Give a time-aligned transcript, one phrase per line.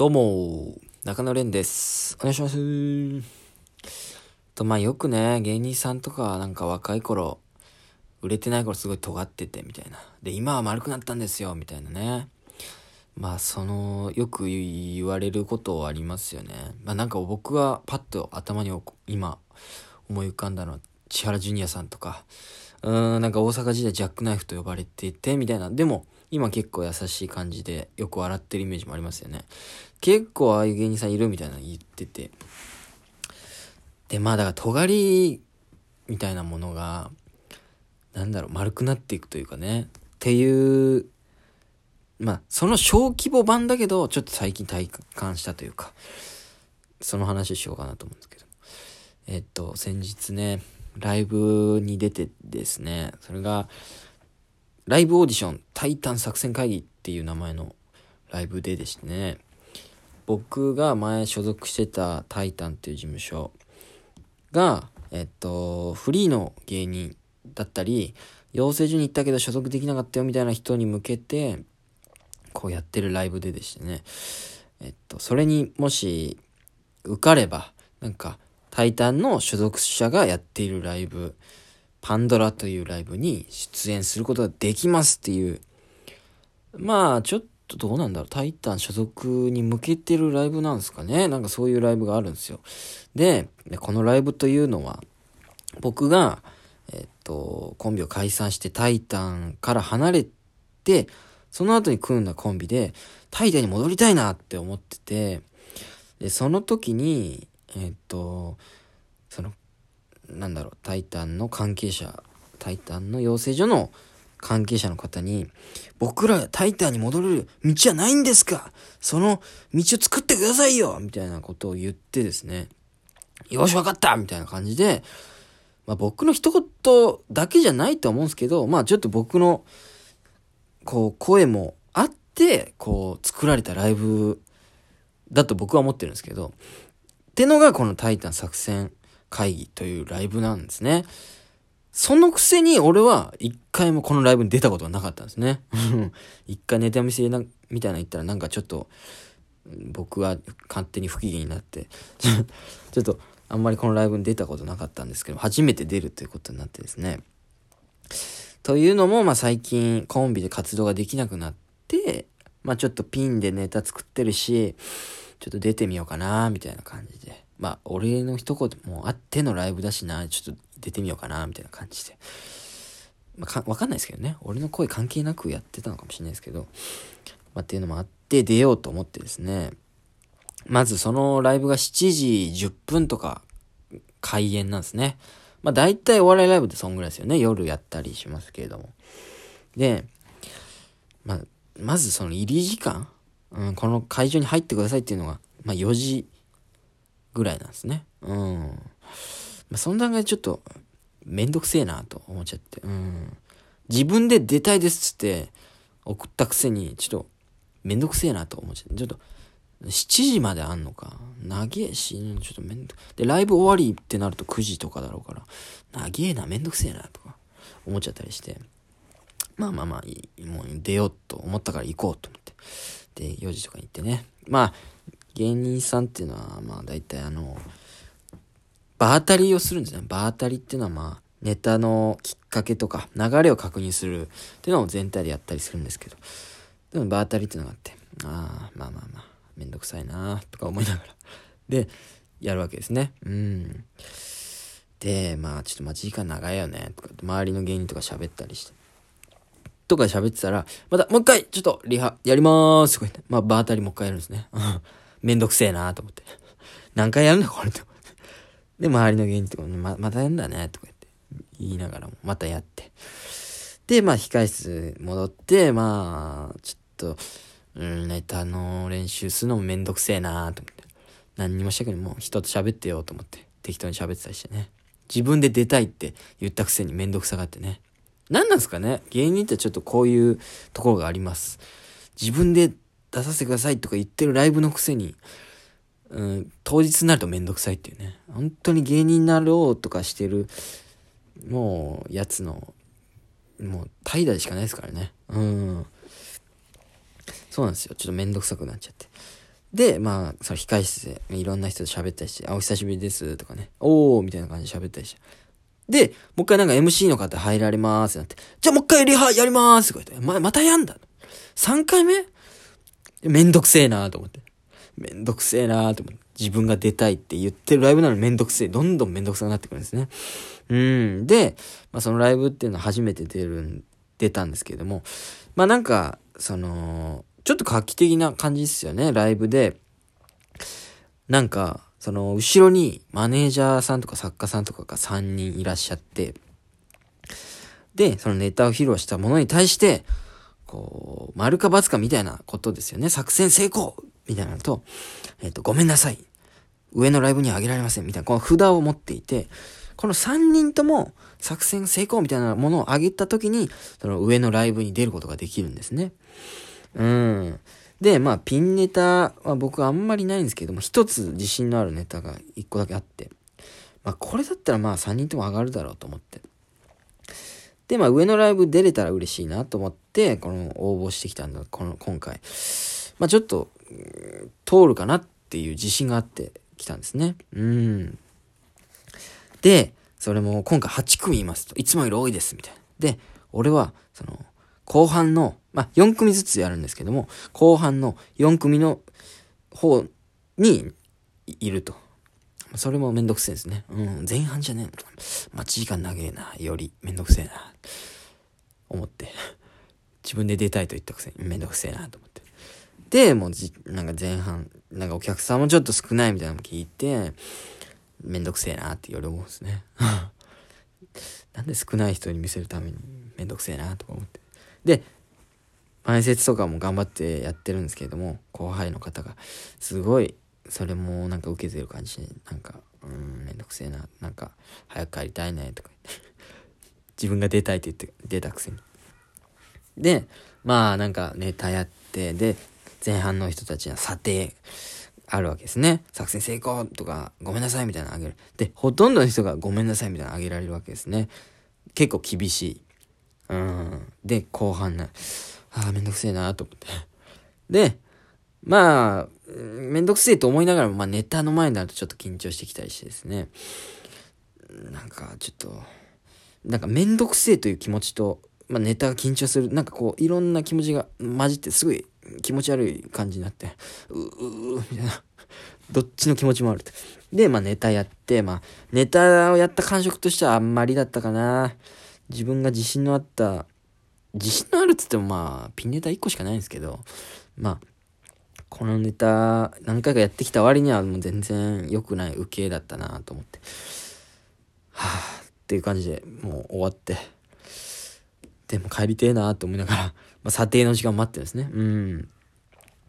[0.00, 2.16] どうも、中野蓮です。
[2.20, 2.56] お願いします。
[4.54, 7.38] と、まあよくね、芸人さんとかなんか若い頃、
[8.22, 9.98] 売れてない頃すごい尖ってて、みたいな。
[10.22, 12.28] で、今は丸くなったんですよ、みたいなね。
[13.14, 16.54] まあその、よく言われることありますよね。
[16.82, 18.72] まあなんか僕がパッと頭に
[19.06, 19.36] 今
[20.08, 20.78] 思い浮かんだのは、
[21.10, 22.24] 千原ジュニアさんとか、
[22.82, 25.70] うーん、なんか大阪時代ジャックナイフと呼ばれていて、みたいな。
[25.70, 29.44] でも、今結構優しい感じでよく笑ってるイメージもありますよね。
[30.00, 32.30] 結構ああいう芸人さんいるみたいなの言ってて。
[34.08, 35.42] で、まあだから尖り
[36.06, 37.10] みたいなものが、
[38.14, 39.82] なんだろう、丸くなっていくというかね。
[39.82, 39.86] っ
[40.20, 41.06] ていう、
[42.20, 45.92] まあその小規模版だけど、ちょっと最近体感したというか、
[47.00, 48.46] その話しようかなと思うんですけど。
[49.26, 50.62] えっと、先日ね、
[50.96, 53.68] ライブに出てですね、それが、
[54.86, 57.74] ライブオーディション、タイタン作戦会議っていう名前の
[58.30, 59.38] ライブででしてね、
[60.26, 63.52] 僕が前所属してたタイタンっていう事務所
[64.52, 67.16] が、えっと、フリーの芸人
[67.54, 68.14] だったり、
[68.52, 71.62] 養成所に行ったけど所属できなかったよみたいな人に向けて、
[72.52, 74.02] こうやってるライブででしてね、
[74.80, 76.38] えっと、それにもし
[77.04, 78.38] 受かれば、なんか、
[78.70, 81.34] タイタンの所属者がやっているライブ、
[82.00, 85.60] パンドラというライブに出演することができますっていう、
[86.76, 91.28] まあ、ちょっとどうなんだろう、タイタン所属に向けてるライブなんですかね。
[91.28, 92.60] なんかそういうライブがあるんですよ。
[93.14, 95.02] で、このライブというのは、
[95.80, 96.42] 僕が、
[96.92, 100.26] えっと、コンビを解散してタイタンから離れ
[100.84, 101.06] て、
[101.50, 102.92] その後に組んだコンビで、
[103.30, 105.42] タイタンに戻りたいなって思ってて、
[106.18, 108.56] で、その時に、えっと、
[109.28, 109.52] その、
[110.28, 112.22] なんだろう、タイタンの関係者、
[112.58, 113.90] タイタンの養成所の
[114.38, 115.46] 関係者の方に、
[115.98, 119.42] 僕らタイタンに戻れる道はないんですかその
[119.74, 122.68] 道を作ってくださいよみたいなことを言ってですね、
[123.50, 125.02] よしわかったみたいな感じで、
[125.86, 126.64] まあ僕の一言
[127.30, 129.64] だけじゃないと思うんですけど、まあちょっと僕の、
[130.84, 134.40] こう、声もあって、こう、作られたライブ
[135.32, 136.52] だと僕は思ってるんですけど、
[137.30, 138.90] ってのがこのタイタン作戦
[139.28, 141.04] 会議というライブなんですね。
[141.92, 145.62] そのくせに俺は一回もこのライブに出たことがなかったんですね。
[146.46, 147.48] 一回ネタ見せみたいな
[147.92, 148.88] の言ったらなんかちょっと
[149.92, 150.36] 僕は
[150.68, 151.88] 勝手に不機嫌になって
[152.90, 157.20] ちょっとあんまりこのライブに出たことなかったんですけど初めて出るということになってですね。
[158.62, 161.54] というのもまあ最近コンビで活動ができなくなっ
[161.88, 162.26] て
[162.62, 164.74] まあちょっとピンでネタ作ってるし
[165.40, 167.44] ちょっと出てみようかなみたいな感じで。
[167.58, 172.16] まあ、俺の一言もあってのライブだしな、ちょっと出てみようかなみたいな感じで。
[173.36, 174.36] まあ、か、わかんないですけどね。
[174.42, 176.68] 俺の声関係なくやってたのかもしれないですけど。
[177.54, 179.72] まあ、っていうのもあって出ようと思ってですね。
[180.66, 183.42] まずそのライブが7時10分とか
[184.20, 185.18] 開演なんですね。
[185.62, 187.38] まあ、大体お笑いライブってそんぐらいですよね。
[187.38, 188.90] 夜やったりしますけれども。
[189.76, 190.04] で、
[191.24, 191.40] まあ、
[191.78, 193.08] まずその入り時間
[193.52, 196.26] うん、この会場に入ってくださいっていうのが、まあ4時
[197.34, 198.04] ぐらいなんですね。
[198.22, 198.58] うん。
[199.70, 200.62] まあその段階でちょっと
[201.24, 202.80] めんどくせえなと思っちゃって。
[202.82, 203.36] うん。
[203.88, 205.48] 自分で出たいですっつって
[206.04, 207.26] 送ったくせに、ちょっと
[207.82, 208.94] めんどくせえなと思っちゃって。
[208.96, 209.18] ちょっと
[209.84, 211.18] 7時まであんのか。
[211.42, 215.42] 長えし、ちょっとめんどで、ライブ終わりってなると9時とかだろうから、
[215.92, 217.36] 長えな、めんどくせえなとか
[217.86, 218.58] 思っちゃったりして。
[219.56, 222.52] まあまあまあ、もう出ようと思ったから行こうと思って。
[223.14, 224.24] で、4時とかに行ってね。
[224.48, 224.74] まあ、
[225.34, 227.56] 芸人さんっていうのは、まあ大体あの、
[228.98, 230.02] 場当たりをするんですね。
[230.06, 236.16] 場当たりっていうのはまあ、ネタのきっかけとか、流れを確認するっていうのを全体でやったりするんですけど。
[236.92, 239.24] でも場当たりっていうのがあって、ああ、まあまあまあ、
[239.56, 241.14] めんどくさいなとか思いながら。
[241.68, 241.88] で、
[242.40, 243.12] やるわけですね。
[243.24, 243.84] うん。
[244.98, 248.72] で、まあちょっと待ち時間長いよね、とか、周りの芸人とか喋ったりして。
[249.90, 254.48] とか喋ってたら、また、もう一回、ちょっと、リハ、やりまーすとか言って、まあ、場当たりもう一回やるんですね。
[255.20, 256.22] めんどくせえなと思って。
[256.94, 258.82] 何回やるんだ、これと思って。
[258.82, 261.08] で、周りの芸人とか、ま、またやるんだね、とか言って、
[261.58, 262.92] 言いながらも、またやって。
[263.88, 267.16] で、まあ、控室戻って、まあ、ちょっと、
[267.74, 270.84] うん、ネタの練習するのもめんどくせえなと思って。
[271.36, 274.70] 何にもしたくにもう人と喋ってよと思って、適当に喋ってたりしてね。
[275.12, 277.80] 自分で出たいって言ったくせにめんどくさがってね。
[278.30, 279.02] 何なんですかね？
[279.10, 280.38] 芸人ってちょっとこういう
[280.72, 281.58] ところがあります。
[282.20, 282.72] 自分で
[283.10, 285.16] 出させてくださいとか言ってるライブのくせに、
[286.10, 288.18] うん、当日になるとめんどくさいっていうね。
[288.32, 290.48] 本当に芸人になろうとかしてる、
[291.48, 292.72] もう、やつの、
[293.60, 295.12] もう、怠惰でしかないですからね。
[295.28, 295.86] うん。
[297.50, 297.94] そうなんですよ。
[297.96, 299.08] ちょっとめんどくさくなっちゃって。
[299.72, 305.20] で、まあ、その控室でいろんな人と喋ったりして、あ、お久しぶりですとかね、おーみたいな感じで喋ったりして。
[305.90, 310.96] で、もう一回なんか MC の方入られますってなって、じゃあもう一回リハやりますとか言って、ま、またやんだ
[311.56, 312.24] ?3 回目？
[313.22, 314.40] めんどくせえなーと思って。
[314.96, 316.20] めんどくせえなーと思って。
[316.38, 318.68] 自分が出たいって言ってるライブなのにめんどくせえ。
[318.68, 320.08] どんどんめんどくさくなってくるんですね。
[320.70, 321.26] うん。
[321.26, 321.54] で、
[321.92, 323.84] まあそのライブっていうのは初めて出る、
[324.16, 325.02] 出たんですけれども、
[325.54, 329.76] まあなんか、その、ちょっと画期的な感じですよね、ライブで。
[331.28, 336.34] なんか、その、後ろにマネージャーさんとか作家さんとかが3人いらっしゃって、
[337.94, 340.04] で、そのネタを披露したものに対して、
[340.66, 343.10] こう、丸か×かみたいなことですよね。
[343.10, 344.82] 作戦成功みたいなのと、
[345.42, 346.18] えっ、ー、と、ごめんなさい。
[346.92, 348.06] 上のライブにはあげられません。
[348.06, 349.48] みたいな、この札を持っていて、
[349.96, 353.68] この3人とも作戦成功みたいなものをあげた時に、
[354.00, 356.12] その上のライブに出ることができるんですね。
[356.94, 357.60] うん。
[358.00, 363.30] で、まあ、ピンネタは僕あんまりないんですけども、一つ自信のあるネタが一個だけあって、
[364.02, 366.40] まあ、これだったらまあ、3人とも上がるだろうと思って。
[367.88, 372.40] で、まあ、上のライブ出れたら嬉しいなと思って、この応募してきたんだ、この、今回。
[373.18, 373.70] まあ、ちょっと、
[374.64, 377.36] 通るかなっていう自信があってきたんですね。
[377.52, 378.18] うん。
[379.60, 381.74] で、それも今回8組いますと。
[381.76, 382.80] いつもより多いです、みたいな。
[382.98, 383.18] で、
[383.52, 384.38] 俺は、その、
[384.84, 389.00] 後半の、まあ、4組ずつやるんですけども、後半の4組の
[389.70, 390.04] 方
[390.58, 390.92] に
[391.46, 391.94] いると。
[392.76, 393.84] それもめんどくせえですね。
[393.88, 394.92] うん、前半じゃねえの。
[395.54, 396.52] 待ち時間長えな。
[396.58, 397.52] よりめんどくせえな。
[398.88, 399.28] 思って。
[400.22, 402.42] 自分で出たいと言ったくせにめんどくせえなと思って。
[403.10, 407.32] で、もうじ、なんか前半、なんかお客さんもちょっと少ないみたいなのも聞いて、
[408.22, 409.82] めんどくせえなって夜思うんですね。
[411.54, 412.98] なんで少ない人に見せるために
[413.36, 414.40] めんどくせえなとか思って。
[414.84, 415.02] で、
[416.04, 419.36] 前説とかも頑張ってやってるんですけれども、後輩の方が、
[419.78, 420.34] すごい、
[420.68, 424.52] それもなんか受けてる感じで、なんか、うん、めんどくせえな、なんか、
[424.88, 426.30] 早く帰りたいね、とか言って。
[427.20, 428.78] 自分が出たいって言って、出たくせに。
[429.98, 430.26] で、
[430.64, 432.56] まあなんかネタやって、で、
[433.04, 434.54] 前半の人たちは査定
[435.26, 436.02] あるわけですね。
[436.12, 438.36] 作戦成功とか、ごめんなさいみたいなのあげる。
[438.56, 441.28] で、ほとんどの人がごめんなさいみたいなのあげられるわけですね。
[441.94, 442.80] 結構厳しい。
[443.48, 444.12] うん。
[444.24, 445.10] で、後半ね、
[445.72, 446.86] ああ、めんどくせえなと思って。
[447.68, 447.98] で、
[448.64, 453.48] まあ、めんどくせえと思いながらも、まあネタの前になるとちょっと緊張してきたりしてですね。
[454.90, 455.82] なんか、ちょっと、
[456.64, 462.06] なんかめんどくせえという気持ちと、まあネタが緊張する、なんかこう、いろんな気持ちが混じってすごい
[462.42, 463.72] 気持ち悪い感じになって、
[464.08, 465.22] うううみたいな。
[465.90, 466.92] どっちの気持ちもあると
[467.32, 468.62] で、まあネタやって、まあ
[468.92, 471.74] ネタをやった感触としてはあんまりだったかな。
[472.28, 473.66] 自分が自信のあった、
[474.34, 477.00] 自信のあるっつってもまあ、ピンネタ1個しかないんですけど、
[477.56, 477.86] まあ、
[478.68, 483.58] このネタ何回かやってきた割にはもう全然良くない受けだったなと思って、
[484.92, 487.16] はぁ、っていう感じでもう終わって、
[488.68, 490.12] でも帰りてえなと思いながら、ま
[490.44, 491.68] あ、査定の時間待ってるんですね。
[491.72, 492.28] うん。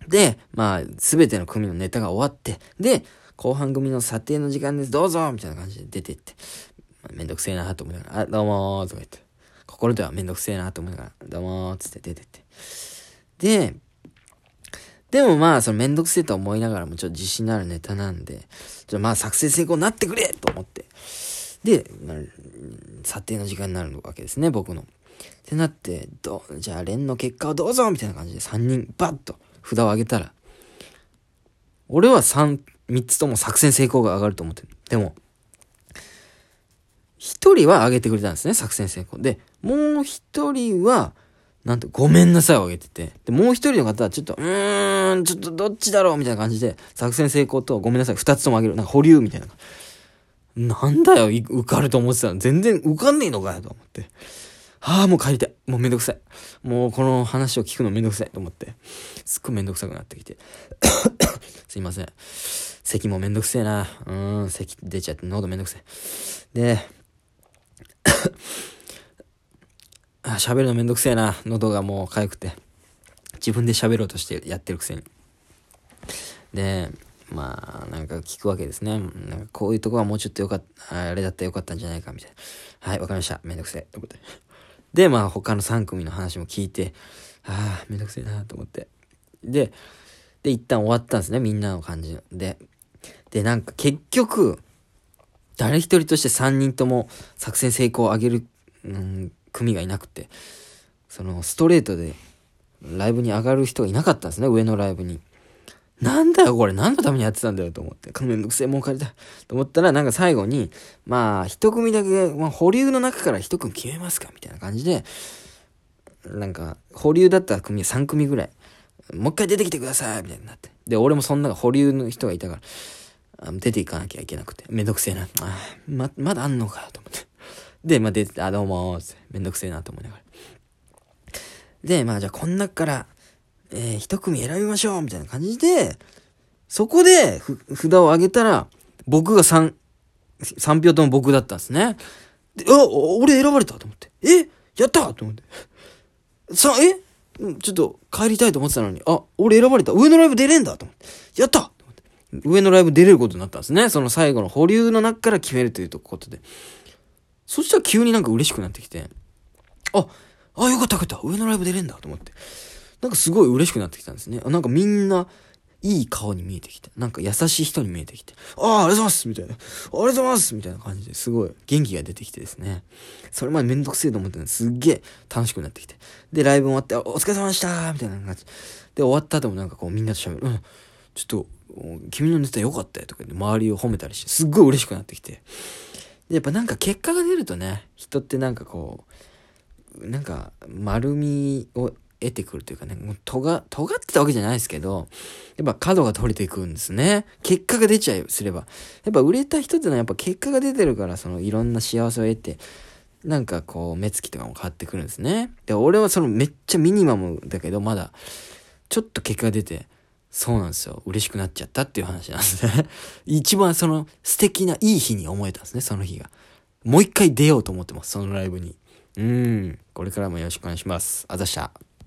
[0.08, 3.04] で、まあ、すべての組のネタが終わって、で、
[3.36, 6.34] 後半組の査定の時間です、どうぞみたいな感じで出てって、
[7.14, 9.24] めんどくせえなと思いながら、あ、どうもーとか言って、
[9.82, 12.44] 心ではめんどくせえなと思いながら、どうもーつって出てって。
[13.40, 13.74] で、
[15.10, 18.48] でもまあ、そのめんどくせえと思いながらもちょっと自信のあるネタなんで、
[18.86, 20.86] ちょまあ作戦成功になってくれと思って。
[21.64, 22.18] で、まあ、
[23.04, 24.84] 査定の時間になるわけですね、僕の。
[24.84, 24.86] っ
[25.46, 30.32] てなって、どう、じゃあ、連の結果をどうぞみたいな感じで3人バッと札を上げたら、
[31.90, 34.68] 俺は3、3つとも作戦成功が上がると思ってる。
[34.92, 35.16] でも、
[37.18, 39.20] 一人は上げてくれたんですね、作戦成功。
[39.20, 41.14] で、もう一人は、
[41.64, 43.12] なんと、ごめんなさいを上げてて。
[43.26, 48.76] で、もう一人の方は、ちょっと、うーん、ちょっとどっちだろうみたいな感じで、作戦成功とごめんなさい、二つとも上げる。
[48.76, 49.48] なんか保留みたいな。
[50.56, 52.40] なんだよ、受かると思ってたの。
[52.40, 54.10] 全然受かんねえのかよ、と思って。
[54.80, 55.54] はあ、もう帰りたい。
[55.68, 56.20] もうめんどくさい。
[56.64, 58.74] もうこの話を聞くのめんどくさいと思って。
[59.24, 60.38] すっごいめんどくさくなってきて。
[61.70, 62.08] すいません。
[62.84, 63.88] 咳もめんどくせえな。
[64.08, 64.14] う
[64.46, 66.60] ん、咳出ちゃって喉めんどくせえ。
[66.60, 66.80] で、
[70.36, 71.36] 喋るのめんどくせえな。
[71.46, 72.54] 喉がもう痒くて。
[73.36, 75.04] 自分で喋ろうとしてやってるくせに。
[76.54, 76.92] で、
[77.32, 79.00] まあ、なんか聞くわけですね。
[79.00, 82.90] なんかこういうとこはもうちょっとよかった、あれだったらよかったんじゃないか、みたいな。
[82.92, 83.40] はい、わかりました。
[83.44, 83.88] めんどくせえ。
[83.92, 84.18] と思って。
[84.94, 86.94] で、まあ他の3組の話も聞いて、
[87.46, 88.88] ああ、めんどくせえなと思って。
[89.44, 89.72] で、
[90.44, 92.58] で、一旦終わったんですね、みんなの感じで。
[93.32, 94.60] で、なんか結局、
[95.58, 97.08] 誰一人として3人とも
[97.38, 98.48] 作戦成功を上げる、
[98.84, 100.30] うん、組がいなくて、
[101.10, 102.14] そのストレートで
[102.82, 105.20] ライブに上がる人がいなかったんですね、上のライブに。
[106.02, 108.12] なんだよこれ何のためにやってたんだよと思って。
[108.12, 109.14] このめんどくせえもう借りた
[109.48, 110.72] と思ったらなんか最後に、
[111.06, 115.04] まあ一組だけ、まあ、保留の中から一組決めますかみたいな感じで、
[116.26, 118.50] なんか保留だった組は3組ぐらい、
[119.14, 120.72] もう一回出てきてくださいみたいになって。
[120.88, 122.60] で、俺もそんな保留の人がいたか
[123.44, 125.28] ら、出ていかなきゃいけなくて、めんどくせえな。
[125.42, 127.28] あま、まだあんのかと思って。
[127.84, 130.24] で、まあ出てて、あ、どうもーって、めんどくせえなと思いながら。
[131.84, 133.06] で、まあじゃあこん中から、
[133.72, 135.98] えー、一組選びましょうみたいな感じで、
[136.68, 137.42] そこで
[137.74, 138.68] 札を上げたら、
[139.08, 139.74] 僕が3、
[140.42, 141.98] 3票とも僕だったんですね。
[142.56, 144.12] で、あ、俺選ばれたと思って。
[144.22, 144.48] え
[144.78, 145.44] やったと思って。
[146.54, 147.02] さ、え
[147.60, 149.92] ちょっと帰りたいと思ってたのに、あ、俺選ばれた。
[149.94, 151.42] 上のライブ出れんだと思って。
[151.42, 152.48] やったと思って。
[152.48, 153.90] 上のライブ出れることになったんですね。
[153.90, 156.42] その最後の保留の中から決めるということで。
[157.52, 159.10] そしたら急になんか嬉しくなってきて、
[159.92, 160.08] あ、
[160.56, 161.20] あ、よかったよかった。
[161.22, 162.32] 上のライブ出れんだと思って。
[163.02, 164.40] なんかすごい嬉しくなってきたんですね。
[164.40, 165.28] なんかみんな
[165.82, 172.84] いい顔に見えてきて、なんか優しい人に見えてきて、ああ、ありがとうございますみたいな、ありがとうございますみたいな感じですごい元気が出てきてですね。
[173.32, 175.98] それまでめんどくせえと思ってたのすっげえ楽しくなってきて。
[176.32, 178.46] で、ライブ終わって、お疲れ様でしたみたいな感じ。
[178.96, 180.48] で、終わった後もなんかこうみんなと喋る。
[180.48, 180.60] うん、
[181.16, 181.46] ちょっと、
[182.12, 185.42] 君のネタ良かったよとかで周りを褒めたりして、すっごい嬉しくなってきて。
[186.32, 189.04] やっぱなんか結果が出るとね、人ってなんかこ
[190.00, 195.10] う、なんか丸みを得てくるというかね、もう尖、尖ってたわけじゃないですけど、
[195.58, 197.26] やっぱ角が取れていくんですね。
[197.44, 198.66] 結果が出ちゃいすれば。
[199.04, 202.58] やっぱ売れた人ってのはやっぱ結果が出てるから、そのいろんな幸せを得て、
[203.26, 205.52] なんかこう、目つきとかも変わってくるんですね。
[205.66, 208.14] で、俺はそのめっちゃミニマムだけど、まだ、
[208.88, 209.88] ちょっと結果が出て、
[210.32, 211.04] そうなんですよ。
[211.06, 212.88] 嬉しくなっちゃったっていう話なんですね。
[213.28, 216.32] 一番その素敵ないい日に思えたんですね、その日が。
[216.86, 218.76] もう一回出ようと思ってます、そのライブに。
[219.18, 219.80] うん。
[219.94, 221.26] これからもよろしくお願いします。
[221.28, 221.72] あざした。